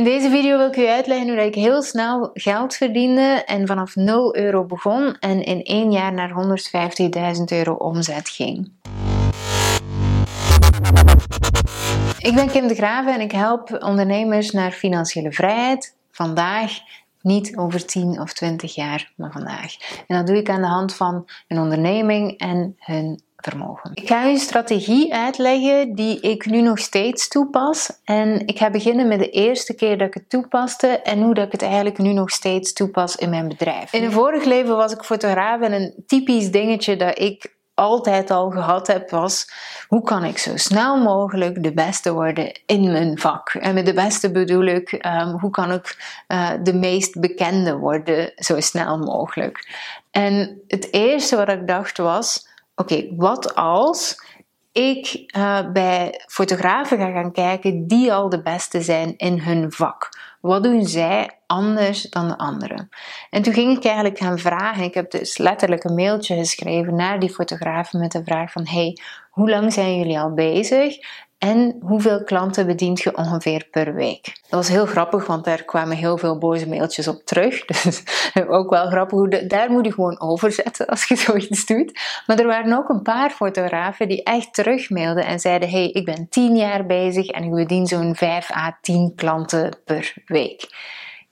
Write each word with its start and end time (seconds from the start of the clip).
In 0.00 0.06
deze 0.06 0.30
video 0.30 0.56
wil 0.56 0.66
ik 0.66 0.76
u 0.76 0.86
uitleggen 0.86 1.28
hoe 1.28 1.44
ik 1.44 1.54
heel 1.54 1.82
snel 1.82 2.30
geld 2.32 2.74
verdiende 2.74 3.42
en 3.46 3.66
vanaf 3.66 3.96
0 3.96 4.36
euro 4.36 4.64
begon 4.64 5.16
en 5.18 5.42
in 5.42 5.62
één 5.62 5.92
jaar 5.92 6.12
naar 6.12 6.30
150.000 7.36 7.42
euro 7.44 7.74
omzet 7.74 8.28
ging. 8.28 8.72
Ik 12.18 12.34
ben 12.34 12.48
Kim 12.48 12.66
de 12.66 12.74
Graven 12.74 13.14
en 13.14 13.20
ik 13.20 13.32
help 13.32 13.82
ondernemers 13.82 14.50
naar 14.50 14.70
financiële 14.70 15.32
vrijheid 15.32 15.96
vandaag, 16.10 16.72
niet 17.20 17.56
over 17.56 17.86
10 17.86 18.20
of 18.20 18.32
20 18.32 18.74
jaar, 18.74 19.12
maar 19.16 19.32
vandaag. 19.32 19.74
En 20.06 20.16
dat 20.16 20.26
doe 20.26 20.36
ik 20.36 20.48
aan 20.48 20.62
de 20.62 20.68
hand 20.68 20.94
van 20.94 21.28
een 21.48 21.58
onderneming 21.58 22.38
en 22.38 22.76
hun 22.78 23.22
vermogen. 23.40 23.90
Ik 23.94 24.08
ga 24.08 24.24
een 24.24 24.38
strategie 24.38 25.14
uitleggen 25.14 25.94
die 25.94 26.20
ik 26.20 26.46
nu 26.46 26.60
nog 26.60 26.78
steeds 26.78 27.28
toepas. 27.28 27.92
En 28.04 28.46
ik 28.46 28.58
ga 28.58 28.70
beginnen 28.70 29.08
met 29.08 29.18
de 29.18 29.30
eerste 29.30 29.74
keer 29.74 29.98
dat 29.98 30.06
ik 30.06 30.14
het 30.14 30.30
toepaste 30.30 30.86
en 30.86 31.22
hoe 31.22 31.34
dat 31.34 31.46
ik 31.46 31.52
het 31.52 31.62
eigenlijk 31.62 31.98
nu 31.98 32.12
nog 32.12 32.30
steeds 32.30 32.72
toepas 32.72 33.16
in 33.16 33.30
mijn 33.30 33.48
bedrijf. 33.48 33.92
In 33.92 34.04
een 34.04 34.12
vorig 34.12 34.44
leven 34.44 34.76
was 34.76 34.92
ik 34.92 35.02
fotograaf 35.02 35.60
en 35.60 35.72
een 35.72 35.94
typisch 36.06 36.50
dingetje 36.50 36.96
dat 36.96 37.18
ik 37.18 37.58
altijd 37.80 38.30
al 38.30 38.50
gehad 38.50 38.86
heb, 38.86 39.10
was 39.10 39.50
hoe 39.88 40.02
kan 40.02 40.24
ik 40.24 40.38
zo 40.38 40.56
snel 40.56 40.96
mogelijk 40.96 41.62
de 41.62 41.72
beste 41.72 42.12
worden 42.12 42.60
in 42.66 42.90
mijn 42.90 43.18
vak? 43.18 43.48
En 43.48 43.74
met 43.74 43.86
de 43.86 43.92
beste 43.92 44.30
bedoel 44.30 44.64
ik, 44.64 44.92
um, 44.92 45.38
hoe 45.38 45.50
kan 45.50 45.72
ik 45.72 45.96
uh, 46.28 46.50
de 46.62 46.74
meest 46.74 47.20
bekende 47.20 47.76
worden 47.76 48.32
zo 48.36 48.60
snel 48.60 48.98
mogelijk? 48.98 49.68
En 50.10 50.60
het 50.66 50.92
eerste 50.92 51.36
wat 51.36 51.48
ik 51.48 51.66
dacht 51.66 51.98
was, 51.98 52.48
oké, 52.80 53.06
wat 53.16 53.54
als 53.54 54.22
ik 54.72 55.32
uh, 55.36 55.72
bij 55.72 56.24
fotografen 56.26 56.98
ga 56.98 57.10
gaan 57.10 57.32
kijken 57.32 57.86
die 57.86 58.12
al 58.12 58.28
de 58.28 58.42
beste 58.42 58.82
zijn 58.82 59.16
in 59.16 59.38
hun 59.38 59.72
vak? 59.72 60.08
Wat 60.40 60.62
doen 60.62 60.84
zij 60.86 61.30
anders 61.46 62.02
dan 62.02 62.28
de 62.28 62.38
anderen? 62.38 62.88
En 63.30 63.42
toen 63.42 63.52
ging 63.52 63.76
ik 63.76 63.84
eigenlijk 63.84 64.18
gaan 64.18 64.38
vragen. 64.38 64.84
Ik 64.84 64.94
heb 64.94 65.10
dus 65.10 65.38
letterlijk 65.38 65.84
een 65.84 65.94
mailtje 65.94 66.36
geschreven 66.36 66.94
naar 66.94 67.20
die 67.20 67.30
fotografen 67.30 68.00
met 68.00 68.12
de 68.12 68.24
vraag 68.24 68.52
van: 68.52 68.66
hey, 68.66 68.96
hoe 69.30 69.50
lang 69.50 69.72
zijn 69.72 69.96
jullie 69.96 70.18
al 70.18 70.34
bezig? 70.34 70.96
En 71.40 71.76
hoeveel 71.80 72.24
klanten 72.24 72.66
bedient 72.66 73.00
je 73.02 73.16
ongeveer 73.16 73.66
per 73.70 73.94
week? 73.94 74.24
Dat 74.24 74.50
was 74.50 74.68
heel 74.68 74.86
grappig, 74.86 75.26
want 75.26 75.44
daar 75.44 75.62
kwamen 75.62 75.96
heel 75.96 76.18
veel 76.18 76.38
boze 76.38 76.68
mailtjes 76.68 77.08
op 77.08 77.22
terug. 77.24 77.64
Dus 77.64 78.02
ook 78.48 78.70
wel 78.70 78.86
grappig. 78.86 79.46
Daar 79.46 79.70
moet 79.70 79.86
je 79.86 79.92
gewoon 79.92 80.20
overzetten 80.20 80.86
als 80.86 81.04
je 81.04 81.16
zoiets 81.26 81.66
doet. 81.66 82.00
Maar 82.26 82.38
er 82.38 82.46
waren 82.46 82.76
ook 82.76 82.88
een 82.88 83.02
paar 83.02 83.30
fotografen 83.30 84.08
die 84.08 84.22
echt 84.22 84.54
terugmailden 84.54 85.26
en 85.26 85.40
zeiden: 85.40 85.70
Hey, 85.70 85.88
ik 85.88 86.04
ben 86.04 86.28
10 86.28 86.56
jaar 86.56 86.86
bezig 86.86 87.26
en 87.26 87.44
ik 87.44 87.50
bedien 87.50 87.86
zo'n 87.86 88.14
5 88.14 88.50
à 88.50 88.78
10 88.80 89.12
klanten 89.16 89.76
per 89.84 90.14
week. 90.26 90.68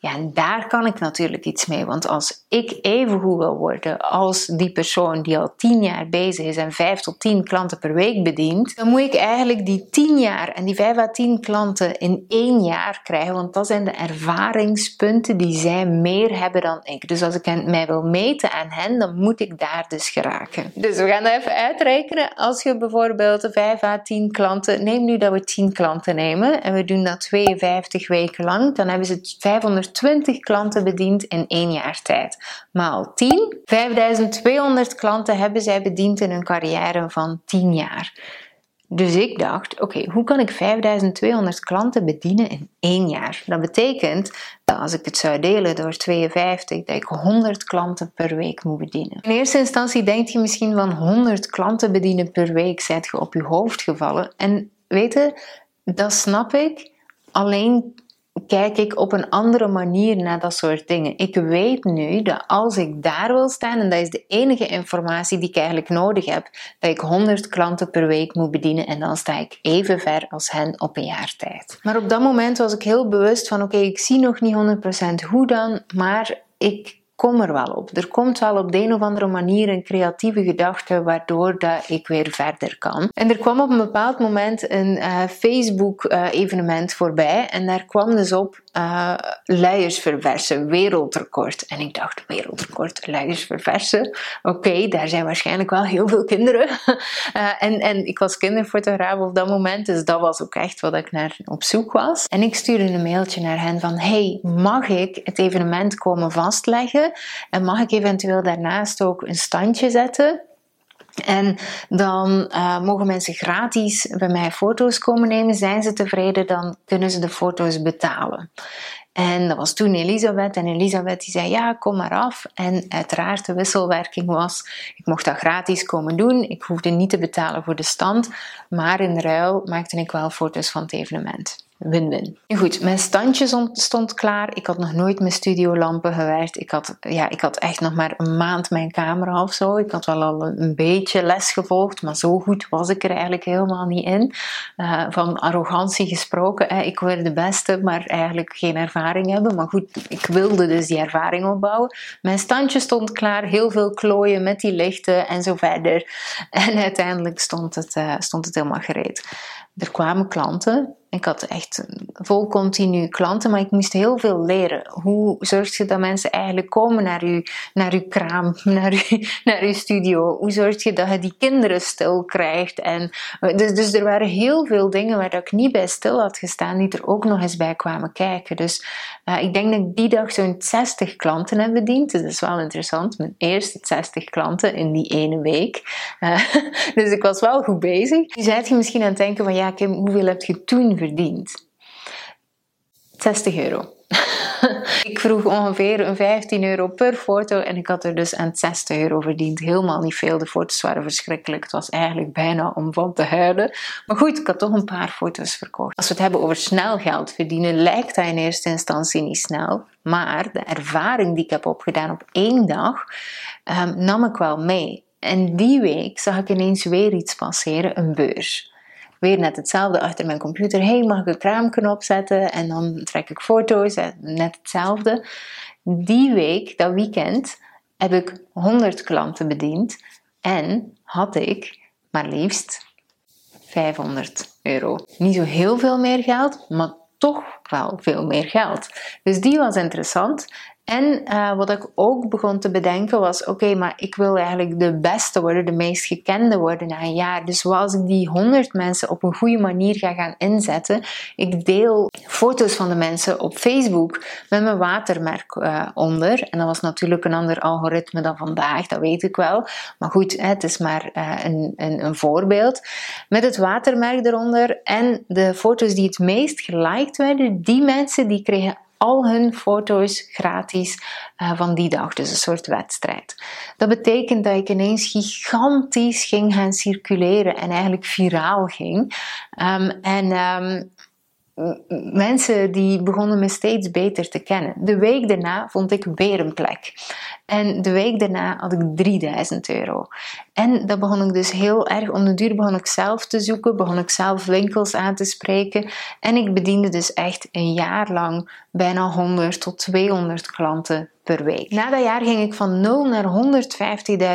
Ja, 0.00 0.14
en 0.14 0.30
daar 0.34 0.66
kan 0.66 0.86
ik 0.86 0.98
natuurlijk 0.98 1.44
iets 1.44 1.66
mee. 1.66 1.84
Want 1.84 2.08
als 2.08 2.44
ik 2.48 2.78
even 2.82 3.20
goed 3.20 3.38
wil 3.38 3.56
worden 3.56 3.98
als 3.98 4.46
die 4.46 4.72
persoon 4.72 5.22
die 5.22 5.38
al 5.38 5.54
10 5.56 5.82
jaar 5.82 6.08
bezig 6.08 6.46
is 6.46 6.56
en 6.56 6.72
5 6.72 7.00
tot 7.00 7.20
10 7.20 7.44
klanten 7.44 7.78
per 7.78 7.94
week 7.94 8.24
bedient, 8.24 8.76
dan 8.76 8.88
moet 8.88 9.00
ik 9.00 9.14
eigenlijk 9.14 9.66
die 9.66 9.88
10 9.90 10.18
jaar 10.18 10.48
en 10.48 10.64
die 10.64 10.74
5 10.74 10.96
à 10.96 11.08
10 11.10 11.40
klanten 11.40 11.98
in 11.98 12.24
één 12.28 12.64
jaar 12.64 13.00
krijgen. 13.02 13.34
Want 13.34 13.54
dat 13.54 13.66
zijn 13.66 13.84
de 13.84 13.90
ervaringspunten 13.90 15.36
die 15.36 15.58
zij 15.58 15.86
meer 15.86 16.38
hebben 16.38 16.60
dan 16.60 16.80
ik. 16.82 17.08
Dus 17.08 17.22
als 17.22 17.34
ik 17.34 17.64
mij 17.64 17.86
wil 17.86 18.02
meten 18.02 18.50
aan 18.50 18.70
hen, 18.70 18.98
dan 18.98 19.14
moet 19.14 19.40
ik 19.40 19.58
daar 19.58 19.84
dus 19.88 20.08
geraken. 20.08 20.70
Dus 20.74 20.96
we 20.96 21.08
gaan 21.08 21.24
even 21.24 21.54
uitrekenen. 21.54 22.34
Als 22.34 22.62
je 22.62 22.76
bijvoorbeeld 22.76 23.48
5 23.50 23.82
à 23.82 24.02
10 24.02 24.30
klanten, 24.30 24.84
neem 24.84 25.04
nu 25.04 25.18
dat 25.18 25.32
we 25.32 25.40
10 25.40 25.72
klanten 25.72 26.14
nemen 26.14 26.62
en 26.62 26.74
we 26.74 26.84
doen 26.84 27.04
dat 27.04 27.20
52 27.20 28.08
weken 28.08 28.44
lang, 28.44 28.74
dan 28.74 28.88
hebben 28.88 29.06
ze 29.06 29.36
500 29.38 29.86
20 29.92 30.38
klanten 30.38 30.84
bediend 30.84 31.24
in 31.24 31.44
één 31.48 31.72
jaar 31.72 32.02
tijd. 32.02 32.36
Maal 32.72 33.14
10. 33.14 33.56
5200 33.64 34.94
klanten 34.94 35.38
hebben 35.38 35.62
zij 35.62 35.82
bediend 35.82 36.20
in 36.20 36.30
een 36.30 36.44
carrière 36.44 37.10
van 37.10 37.40
10 37.44 37.74
jaar. 37.74 38.36
Dus 38.90 39.14
ik 39.14 39.38
dacht, 39.38 39.80
oké, 39.80 40.10
hoe 40.10 40.24
kan 40.24 40.40
ik 40.40 40.50
5200 40.50 41.60
klanten 41.60 42.04
bedienen 42.04 42.48
in 42.48 42.70
één 42.80 43.08
jaar? 43.08 43.42
Dat 43.46 43.60
betekent 43.60 44.30
dat 44.64 44.78
als 44.78 44.92
ik 44.92 45.04
het 45.04 45.16
zou 45.16 45.38
delen 45.38 45.76
door 45.76 45.92
52, 45.92 46.84
dat 46.84 46.96
ik 46.96 47.04
100 47.04 47.64
klanten 47.64 48.12
per 48.14 48.36
week 48.36 48.64
moet 48.64 48.78
bedienen. 48.78 49.18
In 49.20 49.30
eerste 49.30 49.58
instantie 49.58 50.02
denk 50.02 50.28
je 50.28 50.38
misschien 50.38 50.74
van 50.74 50.92
100 50.92 51.46
klanten 51.46 51.92
bedienen 51.92 52.30
per 52.30 52.52
week, 52.52 52.80
zijt 52.80 53.08
je 53.10 53.20
op 53.20 53.34
je 53.34 53.42
hoofd 53.42 53.82
gevallen. 53.82 54.32
En 54.36 54.70
weten, 54.86 55.32
dat 55.84 56.12
snap 56.12 56.54
ik. 56.54 56.90
Alleen 57.30 57.94
kijk 58.48 58.78
ik 58.78 58.98
op 58.98 59.12
een 59.12 59.28
andere 59.28 59.68
manier 59.68 60.16
naar 60.16 60.40
dat 60.40 60.54
soort 60.54 60.88
dingen. 60.88 61.18
Ik 61.18 61.34
weet 61.34 61.84
nu 61.84 62.22
dat 62.22 62.44
als 62.46 62.76
ik 62.76 63.02
daar 63.02 63.32
wil 63.32 63.48
staan, 63.48 63.78
en 63.78 63.90
dat 63.90 64.00
is 64.00 64.10
de 64.10 64.24
enige 64.28 64.66
informatie 64.66 65.38
die 65.38 65.48
ik 65.48 65.56
eigenlijk 65.56 65.88
nodig 65.88 66.24
heb, 66.24 66.48
dat 66.78 66.90
ik 66.90 66.98
100 66.98 67.48
klanten 67.48 67.90
per 67.90 68.06
week 68.06 68.34
moet 68.34 68.50
bedienen 68.50 68.86
en 68.86 69.00
dan 69.00 69.16
sta 69.16 69.38
ik 69.38 69.58
even 69.62 69.98
ver 69.98 70.26
als 70.28 70.50
hen 70.50 70.80
op 70.80 70.96
een 70.96 71.04
jaar 71.04 71.34
tijd. 71.36 71.78
Maar 71.82 71.96
op 71.96 72.08
dat 72.08 72.20
moment 72.20 72.58
was 72.58 72.74
ik 72.74 72.82
heel 72.82 73.08
bewust 73.08 73.48
van 73.48 73.62
oké, 73.62 73.76
ik 73.76 73.98
zie 73.98 74.18
nog 74.18 74.40
niet 74.40 74.54
100% 75.24 75.28
hoe 75.30 75.46
dan, 75.46 75.80
maar 75.94 76.42
ik 76.58 76.97
kom 77.18 77.40
er 77.40 77.52
wel 77.52 77.72
op. 77.74 77.96
Er 77.96 78.08
komt 78.08 78.38
wel 78.38 78.56
op 78.56 78.72
de 78.72 78.78
een 78.78 78.92
of 78.92 79.00
andere 79.00 79.26
manier 79.26 79.68
een 79.68 79.82
creatieve 79.82 80.42
gedachte 80.44 81.02
waardoor 81.02 81.58
dat 81.58 81.88
ik 81.88 82.08
weer 82.08 82.30
verder 82.30 82.78
kan. 82.78 83.08
En 83.12 83.30
er 83.30 83.38
kwam 83.38 83.60
op 83.60 83.70
een 83.70 83.76
bepaald 83.76 84.18
moment 84.18 84.70
een 84.70 84.96
eh, 84.96 85.22
Facebook-evenement 85.24 86.90
uh, 86.90 86.96
voorbij 86.96 87.48
en 87.48 87.66
daar 87.66 87.84
kwam 87.84 88.16
dus 88.16 88.32
op 88.32 88.60
uh, 88.76 89.14
luiers 89.44 89.98
verversen, 89.98 90.66
wereldrecord. 90.66 91.66
En 91.66 91.80
ik 91.80 91.94
dacht, 91.94 92.24
wereldrecord, 92.26 93.06
luiers 93.06 93.44
verversen. 93.44 94.16
Oké, 94.42 94.88
daar 94.88 95.08
zijn 95.08 95.24
waarschijnlijk 95.24 95.70
wel 95.70 95.84
heel 95.84 96.08
veel 96.08 96.24
kinderen. 96.24 96.68
en, 97.58 97.80
en 97.80 98.06
ik 98.06 98.18
was 98.18 98.36
kinderfotograaf 98.36 99.18
op 99.18 99.34
dat 99.34 99.48
moment, 99.48 99.86
dus 99.86 100.04
dat 100.04 100.20
was 100.20 100.42
ook 100.42 100.54
echt 100.54 100.80
wat 100.80 100.94
ik 100.94 101.12
naar 101.12 101.36
op 101.44 101.62
zoek 101.62 101.92
was. 101.92 102.26
En 102.26 102.42
ik 102.42 102.54
stuurde 102.54 102.84
een 102.84 103.02
mailtje 103.02 103.40
naar 103.40 103.60
hen 103.60 103.80
van, 103.80 103.98
hey, 103.98 104.38
mag 104.42 104.88
ik 104.88 105.20
het 105.24 105.38
evenement 105.38 105.94
komen 105.94 106.30
vastleggen? 106.30 107.07
En 107.50 107.64
mag 107.64 107.80
ik 107.80 107.90
eventueel 107.90 108.42
daarnaast 108.42 109.02
ook 109.02 109.22
een 109.22 109.34
standje 109.34 109.90
zetten? 109.90 110.42
En 111.24 111.56
dan 111.88 112.50
uh, 112.54 112.80
mogen 112.80 113.06
mensen 113.06 113.34
gratis 113.34 114.14
bij 114.18 114.28
mij 114.28 114.50
foto's 114.50 114.98
komen 114.98 115.28
nemen. 115.28 115.54
Zijn 115.54 115.82
ze 115.82 115.92
tevreden, 115.92 116.46
dan 116.46 116.76
kunnen 116.84 117.10
ze 117.10 117.18
de 117.18 117.28
foto's 117.28 117.82
betalen. 117.82 118.50
En 119.12 119.48
dat 119.48 119.56
was 119.56 119.74
toen 119.74 119.94
Elisabeth. 119.94 120.56
En 120.56 120.66
Elisabeth 120.66 121.20
die 121.20 121.30
zei, 121.30 121.50
ja, 121.50 121.72
kom 121.72 121.96
maar 121.96 122.10
af. 122.10 122.44
En 122.54 122.84
uiteraard 122.88 123.46
de 123.46 123.54
wisselwerking 123.54 124.26
was, 124.26 124.62
ik 124.96 125.06
mocht 125.06 125.24
dat 125.24 125.36
gratis 125.36 125.82
komen 125.82 126.16
doen. 126.16 126.42
Ik 126.42 126.62
hoefde 126.62 126.90
niet 126.90 127.10
te 127.10 127.18
betalen 127.18 127.62
voor 127.62 127.74
de 127.74 127.82
stand. 127.82 128.30
Maar 128.68 129.00
in 129.00 129.20
ruil 129.20 129.62
maakte 129.64 129.96
ik 129.98 130.10
wel 130.10 130.30
foto's 130.30 130.70
van 130.70 130.82
het 130.82 130.92
evenement 130.92 131.67
win-win. 131.78 132.38
Goed, 132.56 132.80
mijn 132.80 132.98
standje 132.98 133.68
stond 133.72 134.14
klaar. 134.14 134.56
Ik 134.56 134.66
had 134.66 134.78
nog 134.78 134.92
nooit 134.92 135.20
met 135.20 135.32
studiolampen 135.32 136.12
gewerkt. 136.12 136.60
Ik 136.60 136.70
had, 136.70 136.96
ja, 137.00 137.28
ik 137.30 137.40
had 137.40 137.56
echt 137.56 137.80
nog 137.80 137.94
maar 137.94 138.14
een 138.16 138.36
maand 138.36 138.70
mijn 138.70 138.90
camera 138.90 139.42
of 139.42 139.52
zo. 139.52 139.76
Ik 139.76 139.90
had 139.90 140.06
wel 140.06 140.22
al 140.22 140.42
een 140.42 140.74
beetje 140.74 141.22
les 141.22 141.52
gevolgd, 141.52 142.02
maar 142.02 142.16
zo 142.16 142.38
goed 142.38 142.66
was 142.68 142.88
ik 142.88 143.04
er 143.04 143.10
eigenlijk 143.10 143.44
helemaal 143.44 143.86
niet 143.86 144.04
in. 144.04 144.34
Uh, 144.76 145.06
van 145.10 145.38
arrogantie 145.38 146.06
gesproken. 146.06 146.66
Hè. 146.68 146.82
Ik 146.82 147.00
wilde 147.00 147.22
de 147.22 147.32
beste, 147.32 147.80
maar 147.82 148.06
eigenlijk 148.06 148.56
geen 148.56 148.76
ervaring 148.76 149.30
hebben. 149.30 149.54
Maar 149.54 149.68
goed, 149.68 149.90
ik 150.08 150.26
wilde 150.26 150.66
dus 150.66 150.86
die 150.86 150.98
ervaring 150.98 151.46
opbouwen. 151.46 151.96
Mijn 152.22 152.38
standje 152.38 152.80
stond 152.80 153.12
klaar. 153.12 153.44
Heel 153.44 153.70
veel 153.70 153.90
klooien 153.90 154.42
met 154.42 154.60
die 154.60 154.72
lichten 154.72 155.28
en 155.28 155.42
zo 155.42 155.54
verder. 155.54 156.06
En 156.50 156.78
uiteindelijk 156.78 157.40
stond 157.40 157.74
het, 157.74 157.96
uh, 157.96 158.14
stond 158.18 158.44
het 158.44 158.54
helemaal 158.54 158.80
gereed. 158.80 159.28
Er 159.76 159.90
kwamen 159.90 160.28
klanten 160.28 160.97
ik 161.10 161.24
had 161.24 161.42
echt 161.42 161.86
vol 162.12 162.46
continu 162.46 163.08
klanten, 163.08 163.50
maar 163.50 163.60
ik 163.60 163.70
moest 163.70 163.92
heel 163.92 164.18
veel 164.18 164.44
leren. 164.44 164.90
Hoe 165.02 165.36
zorg 165.38 165.76
je 165.76 165.84
dat 165.84 165.98
mensen 165.98 166.30
eigenlijk 166.30 166.70
komen 166.70 167.04
naar 167.04 167.26
je, 167.26 167.50
naar 167.74 167.92
uw 167.92 168.08
kraam, 168.08 168.54
naar 168.78 168.92
uw, 168.92 169.18
naar 169.44 169.62
uw 169.62 169.72
studio? 169.72 170.36
Hoe 170.36 170.50
zorg 170.50 170.82
je 170.82 170.92
dat 170.92 171.10
je 171.10 171.18
die 171.18 171.34
kinderen 171.38 171.80
stil 171.80 172.24
krijgt? 172.24 172.80
En, 172.80 173.10
dus, 173.40 173.74
dus 173.74 173.92
er 173.92 174.04
waren 174.04 174.28
heel 174.28 174.66
veel 174.66 174.90
dingen 174.90 175.18
waar 175.18 175.34
ik 175.34 175.52
niet 175.52 175.72
bij 175.72 175.86
stil 175.86 176.20
had 176.20 176.38
gestaan, 176.38 176.78
die 176.78 176.88
er 176.88 177.06
ook 177.06 177.24
nog 177.24 177.42
eens 177.42 177.56
bij 177.56 177.74
kwamen 177.74 178.12
kijken. 178.12 178.56
Dus 178.56 178.86
uh, 179.24 179.42
ik 179.42 179.54
denk 179.54 179.70
dat 179.70 179.80
ik 179.80 179.96
die 179.96 180.08
dag 180.08 180.32
zo'n 180.32 180.54
60 180.58 181.16
klanten 181.16 181.60
heb 181.60 181.72
bediend. 181.72 182.10
Dus 182.10 182.22
dat 182.22 182.30
is 182.30 182.40
wel 182.40 182.60
interessant. 182.60 183.18
Mijn 183.18 183.34
eerste 183.38 183.78
60 183.82 184.24
klanten 184.24 184.74
in 184.74 184.92
die 184.92 185.06
ene 185.06 185.40
week. 185.40 185.82
Uh, 186.20 186.40
dus 186.94 187.10
ik 187.10 187.22
was 187.22 187.40
wel 187.40 187.62
goed 187.62 187.78
bezig. 187.78 188.36
Nu 188.36 188.42
zijt 188.42 188.68
je 188.68 188.74
misschien 188.74 189.02
aan 189.02 189.08
het 189.08 189.16
denken 189.16 189.44
van 189.44 189.54
ja, 189.54 189.70
Kim, 189.70 189.92
hoeveel 189.92 190.26
heb 190.26 190.42
je 190.42 190.64
toen 190.64 190.96
verdiend? 190.98 191.66
60 193.18 193.56
euro. 193.56 193.92
Ik 195.02 195.18
vroeg 195.20 195.44
ongeveer 195.44 196.00
een 196.00 196.16
15 196.16 196.64
euro 196.64 196.88
per 196.88 197.14
foto 197.14 197.60
en 197.60 197.76
ik 197.76 197.86
had 197.86 198.04
er 198.04 198.14
dus 198.14 198.34
aan 198.34 198.56
60 198.56 198.96
euro 198.96 199.20
verdiend. 199.20 199.58
Helemaal 199.58 200.00
niet 200.00 200.14
veel. 200.14 200.38
De 200.38 200.46
foto's 200.46 200.80
waren 200.80 201.02
verschrikkelijk. 201.02 201.62
Het 201.62 201.72
was 201.72 201.88
eigenlijk 201.88 202.32
bijna 202.32 202.72
om 202.74 202.92
van 202.92 203.14
te 203.14 203.22
huilen. 203.22 203.70
Maar 204.06 204.16
goed, 204.16 204.38
ik 204.38 204.46
had 204.46 204.58
toch 204.58 204.72
een 204.72 204.84
paar 204.84 205.08
foto's 205.08 205.56
verkocht. 205.56 205.96
Als 205.96 206.08
we 206.08 206.12
het 206.12 206.22
hebben 206.22 206.42
over 206.42 206.56
snel 206.56 206.98
geld 206.98 207.32
verdienen, 207.32 207.74
lijkt 207.74 208.14
dat 208.14 208.26
in 208.26 208.38
eerste 208.38 208.68
instantie 208.68 209.22
niet 209.22 209.38
snel. 209.38 209.84
Maar 210.02 210.52
de 210.52 210.60
ervaring 210.60 211.34
die 211.34 211.44
ik 211.44 211.50
heb 211.50 211.66
opgedaan 211.66 212.10
op 212.10 212.24
één 212.32 212.66
dag, 212.66 213.04
um, 213.64 214.04
nam 214.04 214.24
ik 214.24 214.36
wel 214.36 214.56
mee. 214.56 215.04
En 215.18 215.56
die 215.56 215.80
week 215.80 216.18
zag 216.18 216.38
ik 216.38 216.48
ineens 216.48 216.84
weer 216.84 217.12
iets 217.12 217.34
passeren, 217.34 217.98
een 217.98 218.14
beurs. 218.14 218.72
Weer 219.20 219.38
net 219.38 219.56
hetzelfde 219.56 220.00
achter 220.00 220.26
mijn 220.26 220.38
computer. 220.38 220.84
hey, 220.84 221.02
mag 221.02 221.20
ik 221.20 221.26
een 221.26 221.38
kraamknop 221.38 222.02
zetten? 222.02 222.52
En 222.52 222.68
dan 222.68 223.00
trek 223.04 223.30
ik 223.30 223.40
foto's, 223.40 223.94
net 224.20 224.56
hetzelfde. 224.56 225.26
Die 225.82 226.32
week, 226.32 226.78
dat 226.78 226.92
weekend, 226.92 227.58
heb 227.96 228.12
ik 228.12 228.42
100 228.52 229.02
klanten 229.02 229.48
bediend 229.48 229.96
en 230.40 230.98
had 231.02 231.36
ik 231.36 231.78
maar 232.10 232.26
liefst 232.26 232.86
500 233.60 234.58
euro. 234.62 234.98
Niet 235.18 235.34
zo 235.34 235.42
heel 235.42 235.78
veel 235.78 235.98
meer 235.98 236.22
geld, 236.22 236.66
maar 236.68 236.94
toch 237.18 237.42
wel 237.70 237.98
veel 238.00 238.26
meer 238.26 238.44
geld. 238.44 238.88
Dus 239.22 239.40
die 239.40 239.58
was 239.58 239.76
interessant. 239.76 240.46
En 240.88 241.22
uh, 241.24 241.56
wat 241.56 241.70
ik 241.70 241.86
ook 241.94 242.28
begon 242.28 242.58
te 242.58 242.70
bedenken 242.70 243.20
was: 243.20 243.44
oké, 243.44 243.74
maar 243.74 243.92
ik 243.96 244.14
wil 244.14 244.36
eigenlijk 244.36 244.78
de 244.78 244.98
beste 244.98 245.40
worden, 245.40 245.64
de 245.64 245.72
meest 245.72 246.04
gekende 246.04 246.58
worden 246.58 246.88
na 246.88 247.02
een 247.02 247.14
jaar. 247.14 247.44
Dus 247.44 247.60
zoals 247.60 247.94
ik 247.94 248.06
die 248.06 248.28
100 248.28 248.72
mensen 248.72 249.10
op 249.10 249.22
een 249.22 249.34
goede 249.34 249.58
manier 249.58 249.94
ga 249.94 250.12
gaan 250.12 250.34
inzetten, 250.38 251.02
ik 251.36 251.64
deel 251.64 252.10
foto's 252.26 252.74
van 252.74 252.88
de 252.88 252.94
mensen 252.94 253.40
op 253.40 253.56
Facebook 253.56 254.24
met 254.48 254.62
mijn 254.62 254.78
watermerk 254.78 255.54
uh, 255.56 255.88
onder. 255.94 256.42
En 256.42 256.58
dat 256.58 256.66
was 256.66 256.80
natuurlijk 256.80 257.24
een 257.24 257.34
ander 257.34 257.58
algoritme 257.58 258.20
dan 258.20 258.36
vandaag, 258.36 258.86
dat 258.86 258.98
weet 258.98 259.22
ik 259.22 259.36
wel. 259.36 259.68
Maar 259.98 260.10
goed, 260.10 260.40
het 260.40 260.64
is 260.64 260.78
maar 260.78 261.10
uh, 261.14 261.44
een, 261.44 261.72
een, 261.76 262.04
een 262.04 262.14
voorbeeld. 262.14 262.80
Met 263.28 263.42
het 263.42 263.56
watermerk 263.56 264.26
eronder 264.26 264.80
en 264.82 265.24
de 265.26 265.54
foto's 265.54 265.94
die 265.94 266.06
het 266.06 266.18
meest 266.18 266.60
geliked 266.60 267.16
werden, 267.16 267.62
die 267.62 267.82
mensen 267.82 268.28
die 268.28 268.42
kregen 268.42 268.78
al 268.98 269.28
hun 269.28 269.54
foto's 269.54 270.28
gratis 270.32 270.98
uh, 271.36 271.56
van 271.56 271.74
die 271.74 271.88
dag. 271.88 272.14
Dus 272.14 272.30
een 272.30 272.36
soort 272.36 272.66
wedstrijd. 272.66 273.34
Dat 273.76 273.88
betekent 273.88 274.44
dat 274.44 274.56
ik 274.56 274.68
ineens 274.68 275.10
gigantisch 275.10 276.24
ging 276.24 276.54
gaan 276.54 276.72
circuleren 276.72 277.56
en 277.56 277.70
eigenlijk 277.70 278.04
viraal 278.04 278.66
ging. 278.66 278.98
Um, 279.62 279.90
en 279.90 280.32
um, 280.32 280.92
mensen 282.12 282.72
die 282.72 283.02
begonnen 283.02 283.38
me 283.38 283.48
steeds 283.48 283.90
beter 283.90 284.28
te 284.28 284.38
kennen. 284.38 284.74
De 284.76 284.98
week 284.98 285.28
daarna 285.28 285.68
vond 285.68 285.92
ik 285.92 286.06
weer 286.14 286.40
een 286.40 286.54
plek. 286.54 286.92
En 287.44 287.82
de 287.82 287.90
week 287.90 288.18
daarna 288.18 288.56
had 288.56 288.72
ik 288.72 288.80
3000 288.94 289.68
euro. 289.68 290.06
En 290.52 290.86
dat 290.86 290.98
begon 290.98 291.26
ik 291.26 291.32
dus 291.32 291.50
heel 291.50 291.88
erg, 291.88 292.10
om 292.10 292.24
de 292.24 292.34
duur 292.34 292.54
begon 292.54 292.74
ik 292.74 292.86
zelf 292.86 293.26
te 293.26 293.40
zoeken, 293.40 293.76
begon 293.76 293.98
ik 293.98 294.10
zelf 294.10 294.44
winkels 294.44 294.94
aan 294.94 295.14
te 295.14 295.24
spreken. 295.24 295.90
En 296.20 296.36
ik 296.36 296.54
bediende 296.54 296.88
dus 296.88 297.12
echt 297.12 297.48
een 297.52 297.72
jaar 297.72 298.12
lang 298.12 298.64
bijna 298.70 299.10
100 299.10 299.60
tot 299.60 299.78
200 299.78 300.50
klanten 300.50 301.10
per 301.28 301.44
week. 301.44 301.70
Na 301.70 301.90
dat 301.90 302.02
jaar 302.02 302.22
ging 302.22 302.42
ik 302.42 302.54
van 302.54 302.80
0 302.80 303.04
naar 303.04 303.24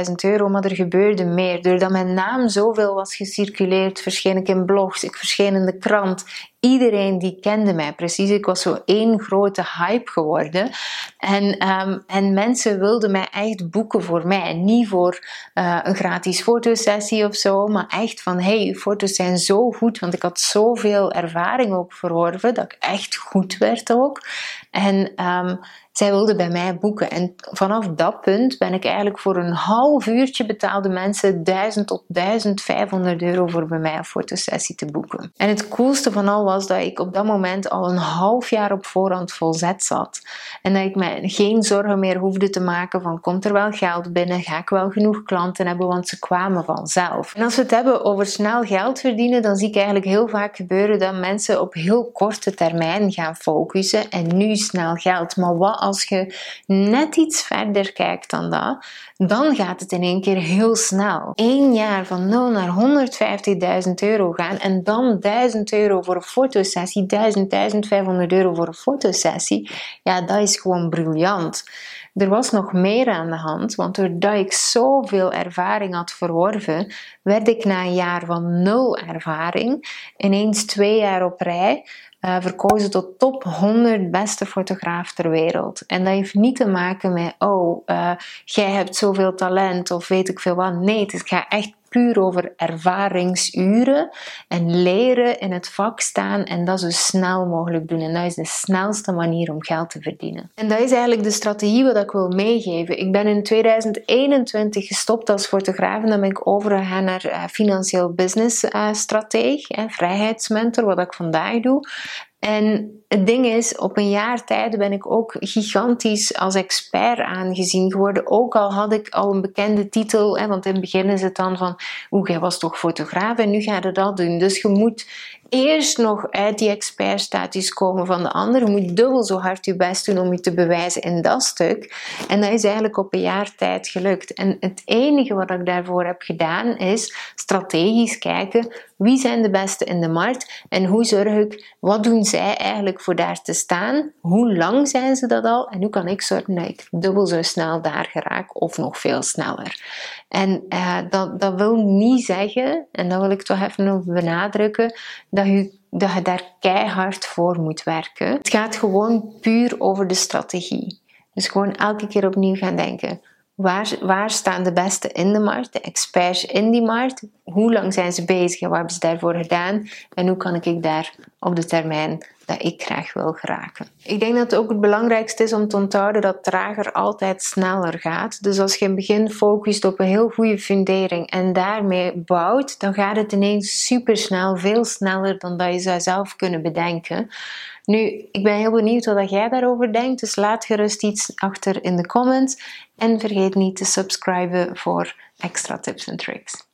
150.000 0.07 0.13
euro, 0.22 0.50
maar 0.50 0.63
er 0.63 0.75
gebeurde 0.75 1.25
meer. 1.25 1.62
Doordat 1.62 1.90
mijn 1.90 2.13
naam 2.13 2.50
zoveel 2.50 2.94
was 2.94 3.16
gecirculeerd, 3.16 4.01
verscheen 4.01 4.38
ik 4.38 4.48
in 4.48 4.66
blogs, 4.66 5.04
ik 5.04 5.16
verscheen 5.16 5.56
in 5.56 5.66
de 5.66 5.78
krant. 5.78 6.25
Iedereen 6.60 7.19
die 7.19 7.40
kende 7.40 7.74
mij 7.74 7.94
precies. 7.94 8.30
Ik 8.30 8.45
was 8.45 8.62
zo 8.62 8.81
één 8.86 9.19
grote 9.19 9.63
hype 9.78 10.12
geworden. 10.12 10.69
En, 11.18 11.69
um, 11.69 12.04
en 12.07 12.34
mensen 12.34 12.80
wilden 12.80 13.12
mij 13.12 13.28
echt 13.31 13.69
boeken 13.69 14.04
voor 14.04 14.28
mij. 14.28 14.54
Niet 14.54 14.88
voor 14.88 15.25
uh, 15.54 15.80
een 15.84 15.96
gratis 15.96 16.42
fotosessie 16.42 17.25
of 17.25 17.36
zo, 17.36 17.68
maar 17.68 17.86
echt 17.88 18.22
van 18.22 18.39
hey, 18.39 18.66
je 18.66 18.75
foto's 18.75 19.13
zijn 19.13 19.38
zo 19.38 19.72
goed. 19.72 20.00
Want 20.00 20.13
ik 20.13 20.22
had 20.22 20.39
zoveel 20.39 21.12
ervaring 21.12 21.74
ook 21.74 21.94
verworven 21.94 22.54
dat 22.54 22.66
ik 22.66 22.78
echt 22.80 23.16
goed 23.16 23.57
werd 23.57 23.92
ook. 23.92 24.22
En 24.72 25.25
um, 25.25 25.60
zij 25.94 26.12
wilde 26.12 26.36
bij 26.36 26.50
mij 26.50 26.78
boeken. 26.78 27.10
En 27.10 27.34
vanaf 27.38 27.88
dat 27.88 28.22
punt 28.22 28.57
ben 28.57 28.74
ik 28.74 28.86
eigenlijk 28.86 29.19
voor 29.19 29.38
een 29.38 29.54
half 29.54 30.07
uurtje 30.07 30.45
betaalde 30.45 30.90
mensen 30.90 31.44
1000 31.44 31.88
tot 31.88 32.04
1500 32.07 33.22
euro 33.22 33.48
voor 33.48 33.68
bij 33.68 33.80
mij 33.80 33.98
een 33.98 34.06
fotosessie 34.06 34.75
te 34.75 34.86
boeken. 34.86 35.31
En 35.38 35.50
het 35.50 35.68
coolste 35.68 36.12
van 36.12 36.28
al 36.28 36.44
was 36.44 36.68
dat 36.68 36.80
ik 36.80 37.00
op 37.00 37.13
dat 37.13 37.25
moment 37.25 37.69
al 37.69 37.90
een 37.90 37.98
half 37.98 38.50
jaar 38.50 38.72
op 38.72 38.86
voorhand 38.86 39.31
volzet 39.31 39.84
zat. 39.84 40.22
En 40.62 40.74
dat 40.74 40.84
ik 40.84 40.95
me 40.95 41.19
geen 41.22 41.63
zorgen 41.63 42.00
meer 42.00 42.18
hoefde 42.18 42.50
te 42.50 42.62
maken 42.62 43.01
van 43.01 43.19
komt 43.19 43.46
er 43.46 43.54
wel 43.54 43.72
geld 43.72 44.13
binnen, 44.13 44.42
ga 44.42 44.57
ik 44.57 44.69
wel 44.69 44.89
genoeg 44.89 45.24
klanten 45.24 45.68
hebben, 45.68 45.88
want 45.88 46.07
ze 46.07 46.19
kwamen 46.19 46.63
vanzelf. 46.63 47.36
En 47.36 47.44
als 47.44 47.56
we 47.56 47.62
het 47.62 47.72
hebben 47.72 48.06
over 48.06 48.25
snel 48.25 48.63
geld 48.63 49.00
verdienen, 49.00 49.42
dan 49.42 49.56
zie 49.56 49.68
ik 49.68 49.75
eigenlijk 49.75 50.06
heel 50.06 50.28
vaak 50.28 50.56
gebeuren 50.56 51.00
dat 51.00 51.16
mensen 51.16 51.62
op 51.62 51.74
heel 51.74 52.12
korte 52.12 52.54
termijn 52.54 53.12
gaan 53.12 53.36
focussen 53.36 54.10
en 54.10 54.38
nu 54.38 54.56
snel 54.56 54.96
geld. 54.96 55.38
Maar 55.38 55.57
wat 55.57 55.81
als 55.84 56.04
je 56.04 56.36
net 56.66 57.16
iets 57.16 57.42
verder 57.42 57.94
kijkt 57.94 58.30
dan 58.30 58.50
dat, 58.50 58.86
dan 59.16 59.56
gaat 59.56 59.80
het 59.80 59.92
in 59.92 60.02
één 60.02 60.22
keer 60.22 60.38
heel 60.38 60.76
snel. 60.76 61.32
Eén 61.36 61.74
jaar 61.74 62.06
van 62.06 62.30
0 62.30 62.50
naar 62.50 62.70
150.000 63.86 63.94
euro 63.96 64.32
gaan 64.32 64.58
en 64.58 64.84
dan 64.84 65.20
1000 65.20 65.74
euro 65.74 66.02
voor 66.02 66.16
een 66.16 66.22
fotosessie, 66.22 67.06
1000, 67.06 67.50
1500 67.50 68.32
euro 68.32 68.54
voor 68.54 68.68
een 68.68 68.74
fotosessie, 68.74 69.70
ja, 70.04 70.22
dat 70.22 70.40
is 70.40 70.60
gewoon 70.60 70.90
briljant. 70.90 71.64
Er 72.13 72.30
was 72.30 72.51
nog 72.51 72.74
meer 72.74 73.10
aan 73.10 73.30
de 73.30 73.38
hand, 73.38 73.75
want 73.75 73.95
doordat 73.95 74.33
ik 74.33 74.54
zoveel 74.54 75.31
ervaring 75.31 75.95
had 75.95 76.12
verworven, 76.12 76.94
werd 77.21 77.48
ik 77.48 77.65
na 77.65 77.81
een 77.81 77.94
jaar 77.94 78.25
van 78.25 78.62
nul 78.62 78.98
ervaring 78.98 80.01
ineens 80.18 80.65
twee 80.65 80.98
jaar 80.98 81.25
op 81.25 81.42
rij 81.42 81.86
uh, 82.25 82.38
verkozen 82.39 82.92
tot 82.92 83.19
top 83.19 83.44
100 83.44 84.12
beste 84.12 84.45
fotograaf 84.45 85.13
ter 85.13 85.30
wereld. 85.30 85.86
En 85.86 86.04
dat 86.04 86.13
heeft 86.13 86.33
niet 86.33 86.56
te 86.56 86.68
maken 86.68 87.13
met, 87.13 87.36
oh, 87.39 87.81
uh, 87.86 88.12
jij 88.45 88.71
hebt 88.71 88.95
zoveel 88.95 89.36
talent 89.36 89.92
of 89.92 90.07
weet 90.07 90.30
ik 90.30 90.39
veel 90.39 90.56
wat. 90.56 90.74
Nee, 90.74 91.06
het 91.06 91.27
gaat 91.27 91.45
echt 91.50 91.74
puur 91.94 92.19
over 92.19 92.54
ervaringsuren 92.56 94.10
en 94.48 94.81
leren 94.81 95.40
in 95.40 95.51
het 95.51 95.69
vak 95.69 96.00
staan 96.00 96.44
en 96.44 96.66
dat 96.66 96.80
zo 96.80 96.90
snel 96.90 97.45
mogelijk 97.45 97.88
doen. 97.88 98.00
En 98.00 98.13
dat 98.13 98.25
is 98.25 98.36
de 98.36 98.45
snelste 98.45 99.12
manier 99.12 99.51
om 99.51 99.63
geld 99.63 99.90
te 99.90 100.01
verdienen. 100.01 100.51
En 100.56 100.68
dat 100.68 100.80
is 100.80 100.92
eigenlijk 100.92 101.24
de 101.24 101.31
strategie 101.31 101.84
wat 101.84 101.98
ik 101.98 102.12
wil 102.12 102.28
meegeven. 102.28 103.00
Ik 103.00 103.12
ben 103.12 103.28
in 103.28 103.44
2021 103.44 104.88
gestopt 104.88 105.30
als 105.30 105.48
fotograaf 105.48 106.04
en 106.04 106.10
dan 106.10 106.19
ben 106.19 106.30
ik 106.30 106.48
overgegaan 106.48 107.04
naar 107.04 107.25
uh, 107.25 107.45
financieel 107.48 108.13
business 108.13 108.63
uh, 108.63 108.94
strateeg, 108.94 109.68
vrijheidsmentor, 109.88 110.86
wat 110.86 111.00
ik 111.00 111.13
vandaag 111.13 111.60
doe. 111.60 111.88
En 112.44 112.92
het 113.07 113.28
ding 113.28 113.45
is, 113.45 113.78
op 113.78 113.98
een 113.98 114.10
jaar 114.10 114.45
tijd 114.45 114.78
ben 114.78 114.92
ik 114.92 115.12
ook 115.12 115.36
gigantisch 115.40 116.36
als 116.36 116.56
expert 116.56 117.20
aangezien 117.20 117.91
geworden. 117.91 118.32
Ook 118.32 118.56
al 118.56 118.74
had 118.74 118.94
ik 118.94 119.10
al 119.10 119.34
een 119.34 119.41
bekende 119.41 119.89
titel, 119.89 120.38
hè, 120.38 120.48
want 120.48 120.65
in 120.65 120.72
het 120.72 120.82
begin 120.82 121.10
is 121.10 121.22
het 121.22 121.36
dan 121.36 121.58
van, 121.58 121.79
oeh, 122.12 122.29
jij 122.29 122.39
was 122.39 122.60
toch 122.60 122.79
fotograaf 122.79 123.38
en 123.38 123.50
nu 123.50 123.62
ga 123.62 123.75
je 123.75 123.91
dat 123.91 124.18
doen. 124.18 124.38
Dus 124.38 124.62
je 124.62 124.68
moet 124.68 125.08
eerst 125.50 125.98
nog 125.98 126.32
uit 126.32 126.58
die 126.58 126.70
expertstatus 126.70 127.74
komen 127.74 128.06
van 128.06 128.24
de 128.24 128.32
ander. 128.32 128.66
Je 128.66 128.72
moet 128.72 128.96
dubbel 128.96 129.24
zo 129.24 129.38
hard 129.38 129.66
je 129.66 129.76
best 129.76 130.06
doen 130.06 130.18
om 130.18 130.32
je 130.32 130.40
te 130.40 130.54
bewijzen 130.54 131.02
in 131.02 131.22
dat 131.22 131.44
stuk. 131.44 131.96
En 132.28 132.42
dat 132.42 132.52
is 132.52 132.64
eigenlijk 132.64 132.98
op 132.98 133.14
een 133.14 133.22
jaar 133.22 133.56
tijd 133.56 133.88
gelukt. 133.88 134.34
En 134.34 134.58
het 134.60 134.82
enige 134.86 135.34
wat 135.34 135.52
ik 135.52 135.66
daarvoor 135.66 136.06
heb 136.06 136.22
gedaan 136.22 136.78
is 136.78 137.16
strategisch 137.36 138.18
kijken 138.18 138.72
wie 139.04 139.18
zijn 139.18 139.42
de 139.42 139.50
beste 139.50 139.86
in 139.86 140.02
de 140.02 140.08
markt 140.08 140.64
en 140.70 140.86
hoe 140.86 141.04
zorg 141.04 141.34
ik, 141.34 141.76
wat 141.80 142.04
doen 142.04 142.24
zij 142.24 142.58
eigenlijk 142.58 143.02
voor 143.02 143.16
daar 143.16 143.42
te 143.42 143.54
staan? 143.54 144.12
Hoe 144.22 144.56
lang 144.56 144.88
zijn 144.88 145.16
ze 145.16 145.28
dat 145.28 145.44
al? 145.44 145.70
En 145.70 145.82
hoe 145.82 145.90
kan 145.90 146.08
ik 146.08 146.22
zorgen 146.22 146.56
dat 146.56 146.68
ik 146.68 146.88
dubbel 146.92 147.28
zo 147.28 147.42
snel 147.42 147.82
daar 147.82 148.08
geraak 148.12 148.62
of 148.62 148.78
nog 148.78 149.00
veel 149.00 149.22
sneller? 149.22 149.82
En 150.28 150.64
uh, 150.70 150.98
dat, 151.10 151.40
dat 151.40 151.54
wil 151.56 151.76
niet 151.76 152.26
zeggen, 152.26 152.86
en 152.92 153.10
dat 153.10 153.22
wil 153.22 153.32
ik 153.32 153.44
toch 153.44 153.62
even 153.62 154.04
benadrukken, 154.06 154.94
dat 155.30 155.43
je, 155.48 155.74
dat 155.90 156.14
je 156.14 156.22
daar 156.22 156.44
keihard 156.60 157.26
voor 157.26 157.60
moet 157.60 157.84
werken. 157.84 158.28
Het 158.28 158.50
gaat 158.50 158.76
gewoon 158.76 159.34
puur 159.42 159.76
over 159.78 160.08
de 160.08 160.14
strategie. 160.14 161.02
Dus 161.34 161.48
gewoon 161.48 161.76
elke 161.76 162.08
keer 162.08 162.28
opnieuw 162.28 162.56
gaan 162.56 162.76
denken. 162.76 163.22
Waar, 163.56 163.98
waar 164.02 164.30
staan 164.30 164.64
de 164.64 164.74
beste 164.74 165.08
in 165.08 165.34
de 165.34 165.40
markt, 165.40 165.74
de 165.74 165.82
experts 165.82 166.46
in 166.46 166.72
die 166.72 166.82
markt? 166.82 167.24
Hoe 167.44 167.74
lang 167.74 167.94
zijn 167.94 168.14
ze 168.14 168.26
bezig 168.26 168.62
en 168.62 168.68
wat 168.68 168.78
hebben 168.78 168.94
ze 168.94 169.00
daarvoor 169.00 169.36
gedaan? 169.36 169.88
En 170.14 170.28
hoe 170.28 170.38
kan 170.38 170.56
ik 170.56 170.84
daar 170.84 171.14
op 171.40 171.56
de 171.56 171.66
termijn 171.66 172.26
dat 172.46 172.64
ik 172.64 172.82
graag 172.82 173.14
wil 173.14 173.32
geraken. 173.32 173.88
Ik 174.04 174.20
denk 174.20 174.36
dat 174.36 174.52
het 174.52 174.60
ook 174.60 174.70
het 174.70 174.82
belangrijkste 174.82 175.44
is 175.44 175.54
om 175.54 175.68
te 175.68 175.76
onthouden 175.76 176.22
dat 176.22 176.44
trager 176.44 176.92
altijd 176.92 177.44
sneller 177.44 178.00
gaat. 178.00 178.44
Dus 178.44 178.60
als 178.60 178.76
je 178.76 178.86
in 178.86 178.92
het 178.92 178.96
begin 178.96 179.30
focust 179.30 179.86
op 179.86 180.00
een 180.00 180.06
heel 180.06 180.30
goede 180.30 180.60
fundering 180.60 181.30
en 181.30 181.54
daarmee 181.54 182.14
bouwt, 182.16 182.80
dan 182.80 182.94
gaat 182.94 183.16
het 183.16 183.32
ineens 183.32 183.86
super 183.86 184.18
snel, 184.18 184.58
veel 184.58 184.86
sneller 184.86 185.40
dan 185.40 185.58
dat 185.58 185.74
je 185.74 185.80
zou 185.80 186.02
zelf 186.02 186.36
kunnen 186.36 186.62
bedenken. 186.62 187.30
Nu, 187.86 188.28
ik 188.32 188.44
ben 188.44 188.56
heel 188.56 188.72
benieuwd 188.72 189.06
wat 189.06 189.30
jij 189.30 189.50
daarover 189.50 189.94
denkt, 189.94 190.20
dus 190.20 190.36
laat 190.36 190.66
gerust 190.66 191.04
iets 191.04 191.32
achter 191.36 191.84
in 191.84 191.96
de 191.96 192.06
comments 192.06 192.58
en 192.98 193.20
vergeet 193.20 193.56
niet 193.56 193.76
te 193.76 193.86
subscriben 193.86 194.78
voor 194.78 195.16
extra 195.38 195.80
tips 195.80 196.08
en 196.08 196.18
tricks. 196.18 196.66